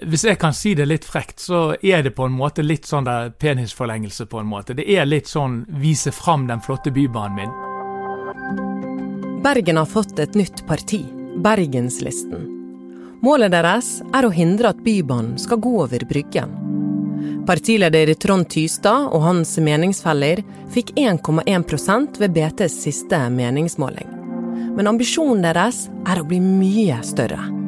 [0.00, 3.04] Hvis jeg kan si det litt frekt, så er det på en måte litt sånn
[3.04, 4.72] der penisforlengelse, på en måte.
[4.74, 7.52] Det er litt sånn vise fram den flotte bybanen min.
[9.44, 11.04] Bergen har fått et nytt parti,
[11.44, 12.48] Bergenslisten.
[13.20, 16.56] Målet deres er å hindre at Bybanen skal gå over Bryggen.
[17.44, 20.40] Partileder Trond Tystad og hans meningsfeller
[20.72, 24.08] fikk 1,1% ved BTs siste meningsmåling.
[24.76, 27.59] Men ambisjonen deres er å bli mye større.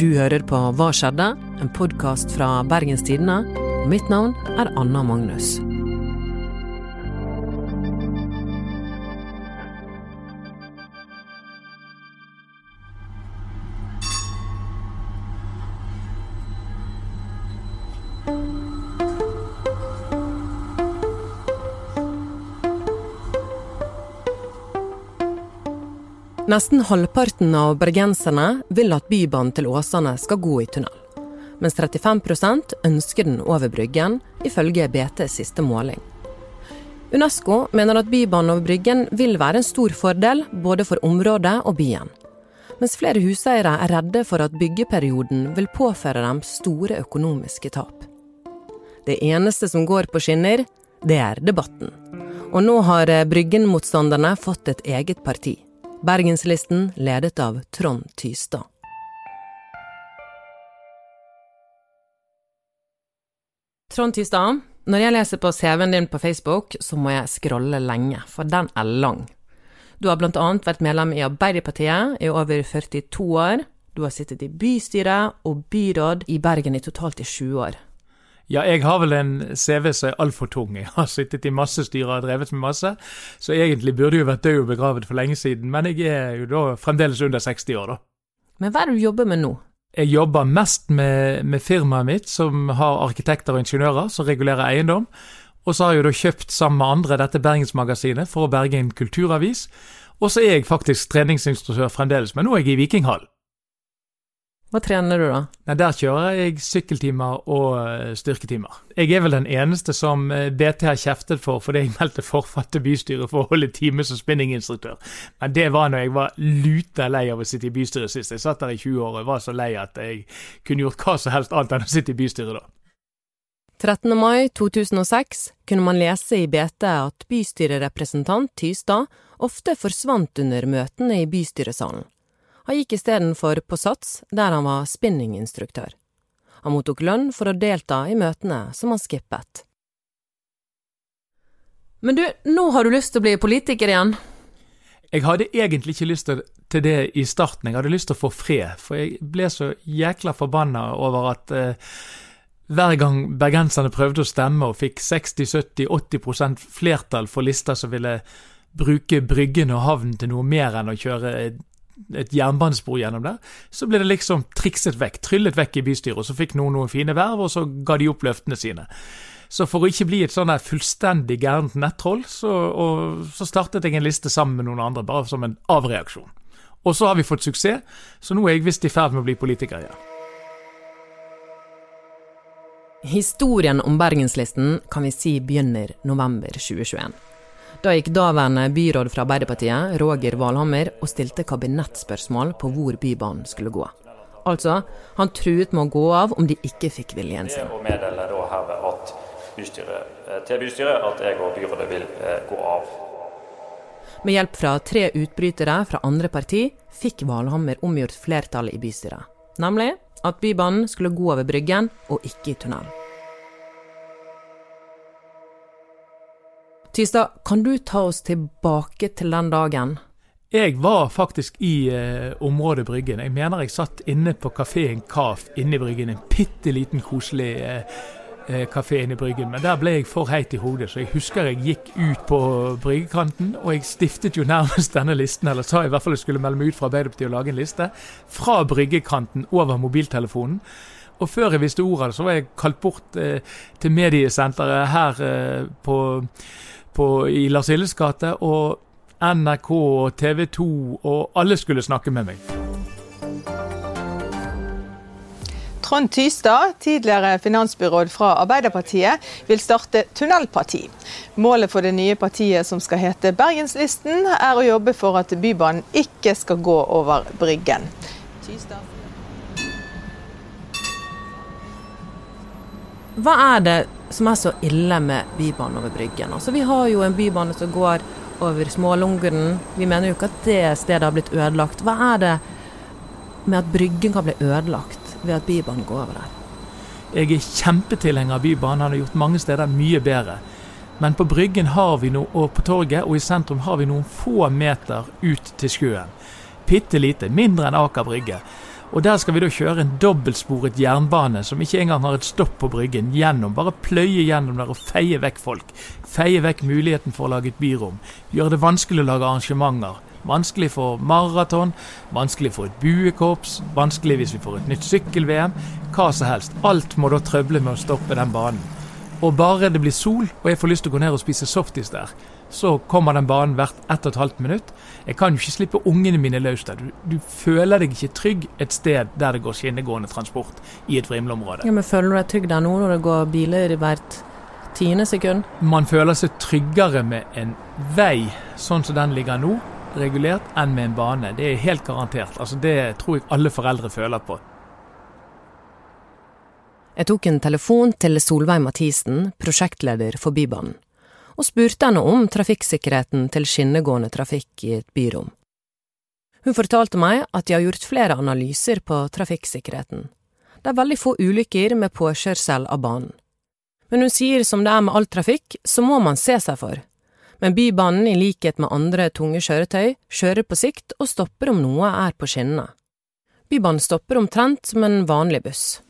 [0.00, 1.26] Du hører på Hva skjedde?
[1.60, 3.42] En podkast fra Bergens Tidende.
[3.90, 5.58] Mitt navn er Anna Magnus.
[26.48, 30.94] Nesten halvparten av bergenserne vil at Bybanen til Åsane skal gå i tunnel.
[31.60, 36.00] Mens 35% ønsker den over Bryggen, ifølge BTs siste måling.
[37.12, 41.76] Unesco mener at Bybanen over Bryggen vil være en stor fordel både for området og
[41.76, 42.08] byen.
[42.80, 48.06] Mens flere huseiere er redde for at byggeperioden vil påføre dem store økonomiske tap.
[49.04, 50.64] Det eneste som går på skinner,
[51.04, 51.92] det er debatten.
[52.50, 55.58] Og nå har Bryggen-motstanderne fått et eget parti.
[56.02, 58.62] Bergenslisten ledet av Trond Tystad.
[63.94, 68.22] Trond Tystad, når jeg leser på CV-en din på Facebook, så må jeg scrolle lenge,
[68.32, 69.26] for den er lang.
[70.00, 73.66] Du har blant annet vært medlem i Arbeiderpartiet i over 42 år.
[73.92, 77.76] Du har sittet i bystyret og byråd i Bergen i totalt i 20 år.
[78.50, 80.74] Ja, jeg har vel en CV som er altfor tung.
[80.74, 82.94] Jeg har sittet i masse styrer og drevet med masse,
[83.38, 86.40] så egentlig burde jeg jo vært død og begravet for lenge siden, men jeg er
[86.40, 88.00] jo da fremdeles under 60 år, da.
[88.60, 89.52] Men hva er det du jobber med nå?
[89.96, 95.06] Jeg jobber mest med, med firmaet mitt, som har arkitekter og ingeniører som regulerer eiendom.
[95.66, 98.78] Og så har jeg jo da kjøpt sammen med andre dette Bergensmagasinet for å berge
[98.78, 99.68] en kulturavis.
[100.20, 103.24] Og så er jeg faktisk treningsinstruktør fremdeles, men nå er jeg i Vikinghall.
[104.70, 105.38] Hva trener du, da?
[105.66, 108.76] Nei, Der kjører jeg sykkeltimer og eh, styrketimer.
[108.94, 112.68] Jeg er vel den eneste som eh, BT har kjeftet for fordi jeg meldte forfall
[112.70, 115.00] til bystyret for å holde time som spinninginstruktør.
[115.42, 118.30] Men det var når jeg var luta lei av å sitte i bystyret sist.
[118.30, 120.22] Jeg satt der i 20 år og var så lei at jeg
[120.62, 122.62] kunne gjort hva som helst annet enn å sitte i bystyret da.
[123.80, 124.14] 13.
[124.14, 129.10] mai 2006 kunne man lese i BT at bystyrerepresentant Tystad
[129.42, 132.04] ofte forsvant under møtene i bystyresalen.
[132.70, 135.90] Han gikk istedenfor på Sats, der han var spinninginstruktør.
[136.62, 139.64] Han mottok lønn for å delta i møtene som han skippet.
[142.06, 144.12] Men du, nå har du lyst til å bli politiker igjen?
[145.10, 148.30] Jeg hadde egentlig ikke lyst til det i starten, jeg hadde lyst til å få
[148.30, 148.78] fred.
[148.78, 151.90] For jeg ble så jækla forbanna over at eh,
[152.70, 158.20] hver gang bergenserne prøvde å stemme og fikk 60-70-80% flertall for lister som ville
[158.78, 161.34] bruke Bryggen og havnen til noe mer enn å kjøre
[162.16, 163.38] et jernbanespor gjennom der,
[163.70, 166.18] så ble det liksom trikset vekk, tryllet vekk i bystyret.
[166.18, 168.86] og Så fikk noen noen fine verv, og så ga de opp løftene sine.
[169.50, 173.98] Så for å ikke bli et sånn fullstendig gærent nettroll, så, og, så startet jeg
[173.98, 176.30] en liste sammen med noen andre, bare som en avreaksjon.
[176.86, 177.82] Og så har vi fått suksess,
[178.22, 180.06] så nå er jeg visst i ferd med å bli politiker igjen.
[183.10, 187.29] Historien om Bergenslisten kan vi si begynner november 2021.
[187.80, 193.72] Da gikk daværende byråd fra Arbeiderpartiet, Roger Valhammer, og stilte kabinettspørsmål på hvor Bybanen skulle
[193.72, 193.86] gå.
[194.50, 194.82] Altså,
[195.16, 197.64] han truet med å gå av om de ikke fikk viljen sin.
[197.64, 199.14] Jeg meddeler da herved at
[199.56, 202.94] bystyret, eh, til bystyret at jeg og byrådet vil eh, gå av.
[204.24, 206.66] Med hjelp fra tre utbrytere fra andre parti
[207.00, 209.24] fikk Valhammer omgjort flertallet i bystyret.
[209.60, 212.99] Nemlig at Bybanen skulle gå over Bryggen og ikke i tunnel.
[216.92, 219.98] Tystad, kan du ta oss tilbake til den dagen?
[220.50, 223.20] Jeg var faktisk i eh, området Bryggen.
[223.22, 226.10] Jeg mener jeg satt inne på kafeen Kaf inne i Bryggen.
[226.10, 228.00] En bitte liten, koselig eh,
[228.48, 229.52] eh, kafé inne i Bryggen.
[229.54, 232.40] Men der ble jeg for heit i hodet, så jeg husker jeg gikk ut på
[232.82, 233.52] bryggekanten.
[233.62, 236.58] Og jeg stiftet jo nærmest denne listen, eller sa i hvert fall jeg skulle melde
[236.58, 237.92] meg ut fra Arbeiderpartiet og lage en liste.
[238.26, 240.58] Fra bryggekanten over mobiltelefonen.
[241.20, 243.38] Og før jeg visste ordet, så var jeg kalt bort eh,
[243.80, 245.96] til mediesenteret her eh, på
[246.94, 248.78] på, i Lars Hilles gate, og
[249.20, 250.70] NRK og TV 2
[251.04, 252.50] og alle skulle snakke med meg.
[255.90, 260.84] Trond Tystad, tidligere finansbyråd fra Arbeiderpartiet, vil starte tunnelparti.
[261.34, 265.82] Målet for det nye partiet som skal hete Bergenslisten, er å jobbe for at Bybanen
[265.90, 267.88] ikke skal gå over Bryggen.
[273.20, 273.78] Hva er det
[274.10, 276.32] som er så ille med Bybanen over Bryggen?
[276.34, 278.02] Altså, vi har jo en bybane som går
[278.40, 279.58] over Smålungeren.
[279.76, 281.84] Vi mener jo ikke at det stedet har blitt ødelagt.
[281.86, 282.34] Hva er det
[283.44, 286.36] med at Bryggen kan bli ødelagt ved at Bybanen går over der?
[287.14, 288.80] Jeg er kjempetilhenger av Bybanen.
[288.84, 290.38] Han har gjort mange steder mye bedre.
[291.00, 294.04] Men på Bryggen har vi noe, og på torget og i sentrum har vi noen
[294.04, 296.10] få meter ut til sjøen.
[296.68, 298.42] Bitte lite, mindre enn Aker Brygge.
[298.90, 302.56] Og Der skal vi da kjøre en dobbeltsporet jernbane som ikke engang har et stopp
[302.58, 303.12] på Bryggen.
[303.14, 305.70] Gjennom, Bare pløye gjennom der og feie vekk folk.
[306.10, 308.00] Feie vekk muligheten for å lage et byrom.
[308.34, 310.00] Gjøre det vanskelig å lage arrangementer.
[310.26, 311.70] Vanskelig for maraton,
[312.12, 315.54] vanskelig for et buekorps, vanskelig hvis vi får et nytt sykkel-VM.
[315.94, 316.58] Hva som helst.
[316.66, 318.58] Alt må da trøble med å stoppe den banen.
[319.22, 321.46] Og bare det blir sol, og jeg får lyst til å gå ned og spise
[321.46, 322.10] softis der,
[322.50, 324.72] så kommer den banen hvert ett og et halvt minutt.
[325.06, 326.80] Jeg kan jo ikke slippe ungene mine løs der.
[326.80, 331.10] Du, du, føler deg ikke trygg et sted der det går skinnegående transport i et
[331.10, 331.66] vrimleområde.
[331.68, 334.20] Ja, men føler du deg trygg der nå når det går biler hvert
[334.76, 335.46] tiende sekund?
[335.60, 337.54] Man føler seg tryggere med en
[337.96, 338.28] vei
[338.60, 339.56] sånn som den ligger nå,
[339.98, 341.32] regulert, enn med en bane.
[341.38, 342.38] Det er helt garantert.
[342.38, 344.38] Altså, det tror jeg alle foreldre føler på.
[347.00, 350.74] Jeg tok en telefon til Solveig Mathisen, prosjektleder for Bybanen,
[351.40, 355.30] og spurte henne om trafikksikkerheten til skinnegående trafikk i et byrom.
[356.44, 360.08] Hun fortalte meg at de har gjort flere analyser på trafikksikkerheten.
[360.60, 363.12] Det er veldig få ulykker med påkjørsel av banen.
[363.90, 366.76] Men hun sier som det er med all trafikk, så må man se seg for.
[367.40, 371.88] Men Bybanen, i likhet med andre tunge kjøretøy, kjører på sikt og stopper om noe
[371.88, 372.68] er på skinnene.
[373.50, 375.80] Bybanen stopper omtrent som en vanlig buss.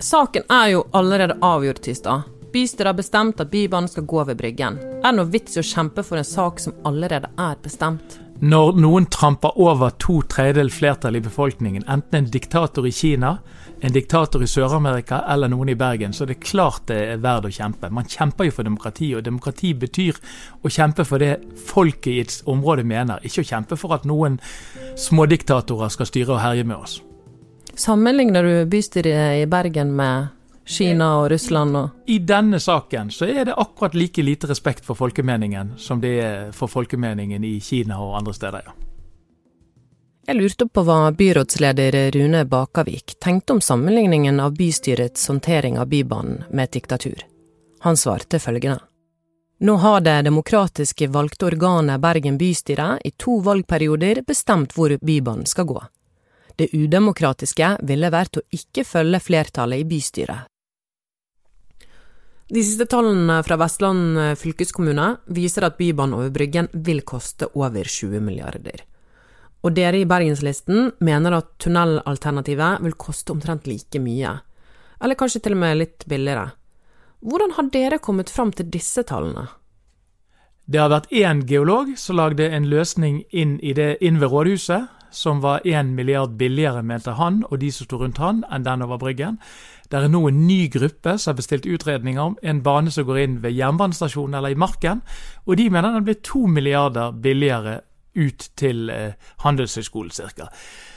[0.00, 2.22] Saken er jo allerede avgjort, Tystad.
[2.52, 4.78] Bystyret har bestemt at Bybanen skal gå ved Bryggen.
[4.78, 8.18] Er det noe vits i å kjempe for en sak som allerede er bestemt?
[8.40, 13.34] Når noen tramper over to tredjedel flertall i befolkningen, enten en diktator i Kina,
[13.80, 17.50] en diktator i Sør-Amerika eller noen i Bergen, så er det klart det er verdt
[17.50, 17.92] å kjempe.
[17.92, 20.16] Man kjemper jo for demokrati, og demokrati betyr
[20.64, 21.36] å kjempe for det
[21.68, 24.40] folket i et område mener, ikke å kjempe for at noen
[24.96, 26.98] smådiktatorer skal styre og herje med oss.
[27.80, 30.26] Sammenligner du bystyret i Bergen med
[30.66, 34.98] Kina og Russland og I denne saken så er det akkurat like lite respekt for
[34.98, 38.74] folkemeningen som det er for folkemeningen i Kina og andre steder, ja.
[40.28, 46.42] Jeg lurte på hva byrådsleder Rune Bakavik tenkte om sammenligningen av bystyrets håndtering av Bybanen
[46.50, 47.24] med et diktatur.
[47.80, 48.82] Han svarte følgende.
[49.64, 55.64] Nå har det demokratiske valgte organet Bergen bystyre i to valgperioder bestemt hvor Bybanen skal
[55.72, 55.80] gå.
[56.60, 60.50] Det udemokratiske ville vært å ikke følge flertallet i bystyret.
[62.50, 68.20] De siste tallene fra Vestland fylkeskommune viser at Bybanen over Bryggen vil koste over 20
[68.26, 68.82] milliarder.
[69.64, 74.34] Og dere i Bergenslisten mener at tunnelalternativet vil koste omtrent like mye,
[75.00, 76.50] eller kanskje til og med litt billigere.
[77.24, 79.46] Hvordan har dere kommet fram til disse tallene?
[80.66, 85.42] Det har vært én geolog som lagde en løsning inn, det, inn ved rådhuset, som
[85.42, 88.98] var én milliard billigere, mente han og de som sto rundt han, enn den over
[88.98, 89.38] Bryggen.
[89.90, 93.18] Det er nå en ny gruppe som har bestilt utredninger om en bane som går
[93.24, 95.02] inn ved jernbanestasjonen eller i Marken,
[95.46, 97.80] og de mener den blir to milliarder billigere
[98.14, 100.46] ut til eh, Handelshøyskolen ca.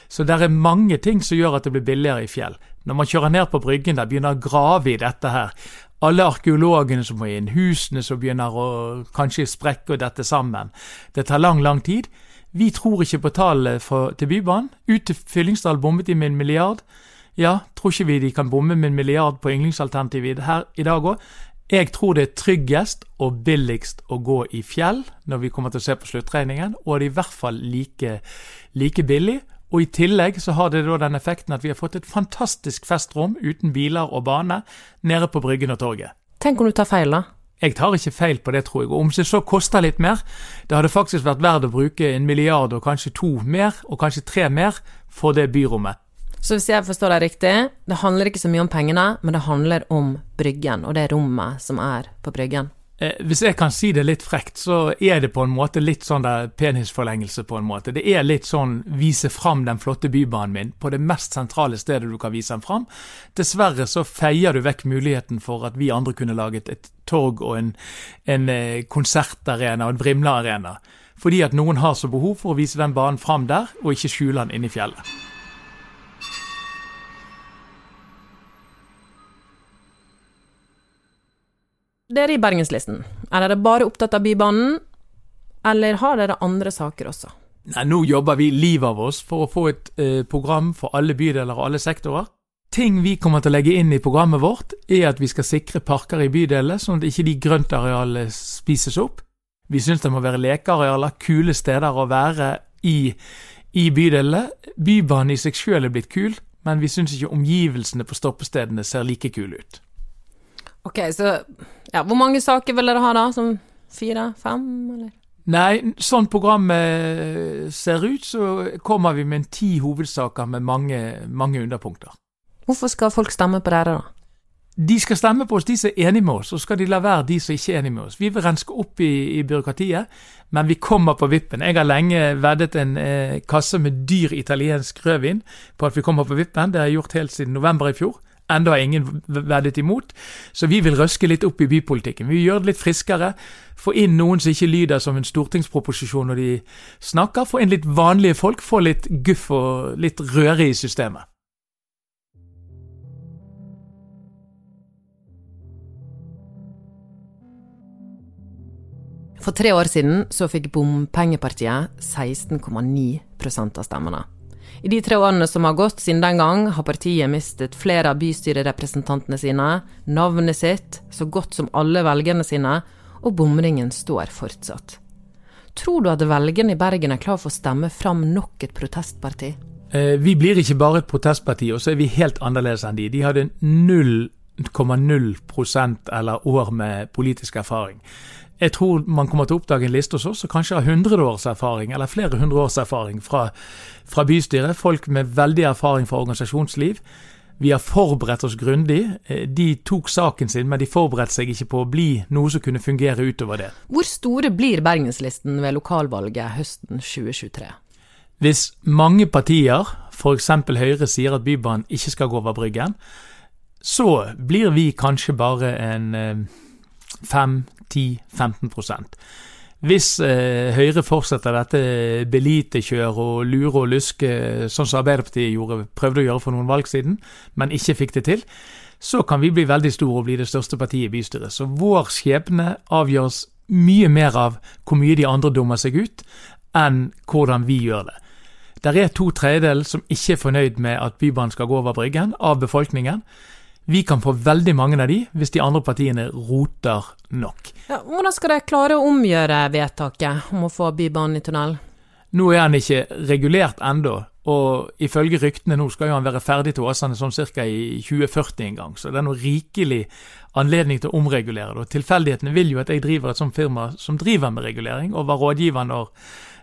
[0.10, 2.54] Så det er mange ting som gjør at det blir billigere i fjell.
[2.86, 5.56] Når man kjører ned på Bryggen der, begynner å grave i dette her.
[6.04, 8.68] Alle arkeologene som må inn, husene som begynner å
[9.16, 10.70] kanskje sprekke og dette sammen.
[11.16, 12.12] Det tar lang, lang tid.
[12.54, 13.82] Vi tror ikke på tallet
[14.18, 14.70] til Bybanen.
[14.88, 16.84] Ut til Fyllingsdal bommet de med en milliard.
[17.38, 21.02] Ja, tror ikke vi de kan bomme med en milliard på yndlingsalternativet her i dag
[21.02, 21.18] òg.
[21.72, 25.82] Jeg tror det er tryggest og billigst å gå i fjell når vi kommer til
[25.82, 28.20] å se på sluttregningen, og det er i hvert fall like,
[28.74, 29.40] like billig.
[29.74, 32.86] Og i tillegg så har det da den effekten at vi har fått et fantastisk
[32.86, 34.62] festrom uten biler og bane
[35.02, 36.14] nede på Bryggen og torget.
[36.38, 37.24] Tenk om du tar feil, da?
[37.62, 38.92] Jeg tar ikke feil på det, tror jeg.
[38.92, 40.24] Og om det så koster litt mer,
[40.68, 44.26] det hadde faktisk vært verdt å bruke en milliard og kanskje to mer, og kanskje
[44.28, 46.00] tre mer, for det byrommet.
[46.44, 47.56] Så hvis jeg forstår deg riktig,
[47.88, 51.62] det handler ikke så mye om pengene, men det handler om Bryggen og det rommet
[51.64, 52.74] som er på Bryggen?
[52.98, 56.06] Eh, hvis jeg kan si det litt frekt, så er det på en måte litt
[56.06, 57.92] sånn der penisforlengelse, på en måte.
[57.96, 62.12] Det er litt sånn vise fram den flotte bybanen min på det mest sentrale stedet
[62.12, 62.86] du kan vise den fram.
[63.34, 67.58] Dessverre så feier du vekk muligheten for at vi andre kunne laget et torg og
[67.58, 67.76] en,
[68.30, 70.78] en eh, konsertarena og en Vrimla-arena.
[71.18, 74.12] Fordi at noen har så behov for å vise den banen fram der, og ikke
[74.12, 75.33] skjule den inne i fjellet.
[82.14, 83.00] Dere i Bergenslisten,
[83.32, 84.76] er dere bare opptatt av Bybanen,
[85.66, 87.32] eller har dere andre saker også?
[87.74, 91.16] Nei, Nå jobber vi livet av oss for å få et eh, program for alle
[91.18, 92.28] bydeler og alle sektorer.
[92.74, 95.82] Ting vi kommer til å legge inn i programmet vårt, er at vi skal sikre
[95.86, 99.24] parker i bydelene, sånn at ikke de grøntarealene spises opp.
[99.72, 102.52] Vi syns det må være lekearealer, kule steder å være
[102.90, 103.14] i,
[103.80, 104.44] i bydelene.
[104.76, 106.36] Bybanen i seg sjøl er blitt kul,
[106.68, 109.82] men vi syns ikke omgivelsene på stoppestedene ser like kule ut.
[110.84, 111.38] Ok, så
[111.94, 113.28] ja, Hvor mange saker vil dere ha da?
[113.32, 113.58] Som
[113.92, 114.34] fire?
[114.38, 114.64] Fem?
[114.96, 115.12] eller?
[115.44, 118.50] Nei, sånn programmet ser ut, så
[118.80, 122.14] kommer vi med en ti hovedsaker med mange, mange underpunkter.
[122.64, 124.24] Hvorfor skal folk stemme på dere, da?
[124.74, 126.98] De skal stemme på oss, de som er enige med oss, og skal de la
[127.04, 128.16] være de som ikke er enige med oss.
[128.18, 130.16] Vi vil renske opp i, i byråkratiet,
[130.56, 131.62] men vi kommer på vippen.
[131.62, 135.44] Jeg har lenge veddet en eh, kasse med dyr italiensk rødvin
[135.78, 136.72] på at vi kommer på vippen.
[136.72, 138.18] Det har jeg gjort helt siden november i fjor.
[138.52, 140.14] Enda har ingen veddet imot.
[140.54, 142.28] Så vi vil røske litt opp i bypolitikken.
[142.28, 143.34] Vi vil gjøre det litt friskere.
[143.80, 146.50] Få inn noen som ikke lyder som en stortingsproposisjon når de
[147.00, 147.48] snakker.
[147.48, 148.62] Få inn litt vanlige folk.
[148.62, 151.30] Få litt guff og litt røre i systemet.
[159.44, 164.24] For tre år siden så fikk Bompengepartiet 16,9% av stemmene.
[164.82, 168.18] I de tre årene som har gått siden den gang, har partiet mistet flere av
[168.20, 169.70] bystyrerepresentantene sine,
[170.06, 172.82] navnet sitt, så godt som alle velgerne sine,
[173.24, 174.98] og bomringen står fortsatt.
[175.78, 179.50] Tror du at velgerne i Bergen er klar for å stemme fram nok et protestparti?
[179.94, 183.10] Eh, vi blir ikke bare et protestparti, og så er vi helt annerledes enn de.
[183.14, 187.98] De hadde 0,0% eller år med politisk erfaring.
[188.64, 191.20] Jeg tror man kommer til å oppdage en liste hos oss som kanskje har 100
[191.20, 193.50] års erfaring, eller flere hundre års erfaring fra,
[194.08, 194.78] fra bystyret.
[194.80, 197.02] Folk med veldig erfaring fra organisasjonsliv.
[197.60, 199.02] Vi har forberedt oss grundig.
[199.26, 202.64] Eh, de tok saken sin, men de forberedte seg ikke på å bli noe som
[202.64, 203.70] kunne fungere utover det.
[203.92, 207.70] Hvor store blir Bergenslisten ved lokalvalget høsten 2023?
[208.44, 210.50] Hvis mange partier, f.eks.
[210.72, 212.96] Høyre, sier at Bybanen ikke skal gå over Bryggen,
[213.84, 216.14] så blir vi kanskje bare en
[217.22, 219.18] 5-10-15%
[219.84, 221.80] hvis eh, Høyre fortsetter dette
[222.32, 224.30] belitekjøret og lure og luske,
[224.72, 227.18] sånn som Arbeiderpartiet gjorde, prøvde å gjøre for noen valg siden,
[227.60, 228.46] men ikke fikk det til,
[229.04, 231.52] så kan vi bli veldig store og bli det største partiet i bystyret.
[231.52, 233.42] Så vår skjebne avgjøres
[233.76, 234.56] mye mer av
[234.88, 236.24] hvor mye de andre dummer seg ut,
[236.80, 238.16] enn hvordan vi gjør det.
[238.88, 242.32] Der er to tredjedeler som ikke er fornøyd med at Bybanen skal gå over Bryggen,
[242.40, 243.20] av befolkningen.
[243.86, 247.74] Vi kan få veldig mange av de hvis de andre partiene roter nok.
[247.90, 251.76] Ja, hvordan skal dere klare å omgjøre vedtaket om å få Bybanen i tunnel?
[252.34, 254.16] Nå er han ikke regulert ennå,
[254.50, 257.66] og ifølge ryktene nå skal jo han være ferdig til Åsane sånn ca.
[257.68, 260.08] i 2040 en gang, så det er noe rikelig
[260.58, 261.84] anledning til å omregulere det.
[261.84, 265.28] Og tilfeldighetene vil jo at jeg driver et sånt firma som driver med regulering, og
[265.28, 266.10] var rådgiver når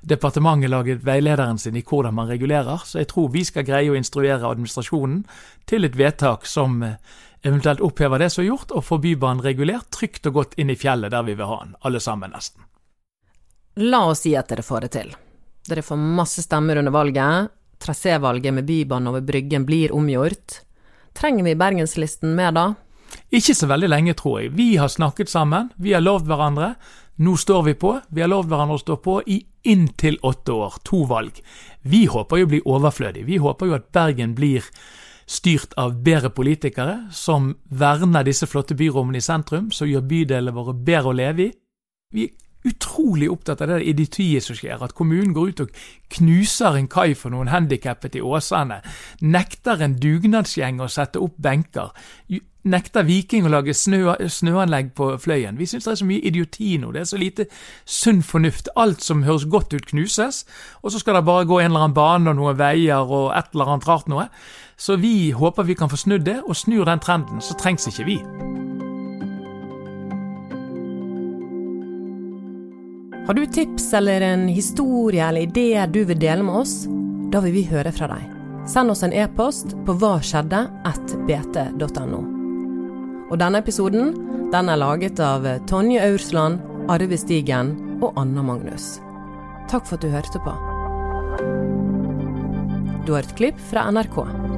[0.00, 3.98] departementet laget veilederen sin i hvordan man regulerer, så jeg tror vi skal greie å
[3.98, 5.24] instruere administrasjonen
[5.68, 6.96] til et vedtak som eh,
[7.42, 10.78] eventuelt opphever det som er gjort, og får Bybanen regulert trygt og godt inn i
[10.78, 12.64] fjellet der vi vil ha den, alle sammen nesten.
[13.80, 15.12] La oss si at dere får det til.
[15.68, 20.60] Dere får masse stemmer under valget, trasévalget med Bybanen over Bryggen blir omgjort.
[21.16, 22.66] Trenger vi Bergenslisten mer da?
[23.30, 24.52] Ikke så veldig lenge, tror jeg.
[24.58, 26.74] Vi har snakket sammen, vi har lovd hverandre.
[27.20, 27.92] Nå står vi på.
[28.08, 30.80] Vi har lovd hverandre å stå på i inntil åtte år.
[30.88, 31.36] To valg.
[31.84, 33.26] Vi håper jo å bli overflødig.
[33.28, 34.64] Vi håper jo at Bergen blir
[35.30, 40.74] styrt av bedre politikere, som verner disse flotte byrommene i sentrum, som gjør bydelene våre
[40.74, 41.50] bedre å leve i.
[42.10, 45.76] Vi er utrolig opptatt av det idiotiet som skjer, at kommunen går ut og
[46.16, 48.80] knuser en kai for noen handikappede i Åsane,
[49.22, 51.94] nekter en dugnadsgjeng å sette opp benker,
[52.68, 55.58] nekter Viking å lage snø, snøanlegg på Fløyen.
[55.58, 56.88] Vi syns det er så mye idioti nå.
[56.92, 57.44] Det er så lite
[57.88, 58.66] sunn fornuft.
[58.76, 60.36] Alt som høres godt ut, knuses.
[60.82, 63.48] Og så skal det bare gå en eller annen bane og noen veier og et
[63.54, 64.26] eller annet rart noe.
[64.80, 68.08] Så vi håper vi kan få snudd det, og snur den trenden, så trengs ikke
[68.08, 68.18] vi.
[73.28, 76.86] Har du tips eller en historie eller idé du vil dele med oss?
[77.30, 78.22] Da vil vi høre fra deg.
[78.66, 82.39] Send oss en e-post på hvaskjedde.bt.no.
[83.30, 84.14] Og denne episoden
[84.50, 86.58] den er laget av Tonje Aursland,
[86.90, 88.96] Arve Stigen og Anna Magnus.
[89.70, 90.54] Takk for at du hørte på.
[93.06, 94.49] Du har et klipp fra NRK.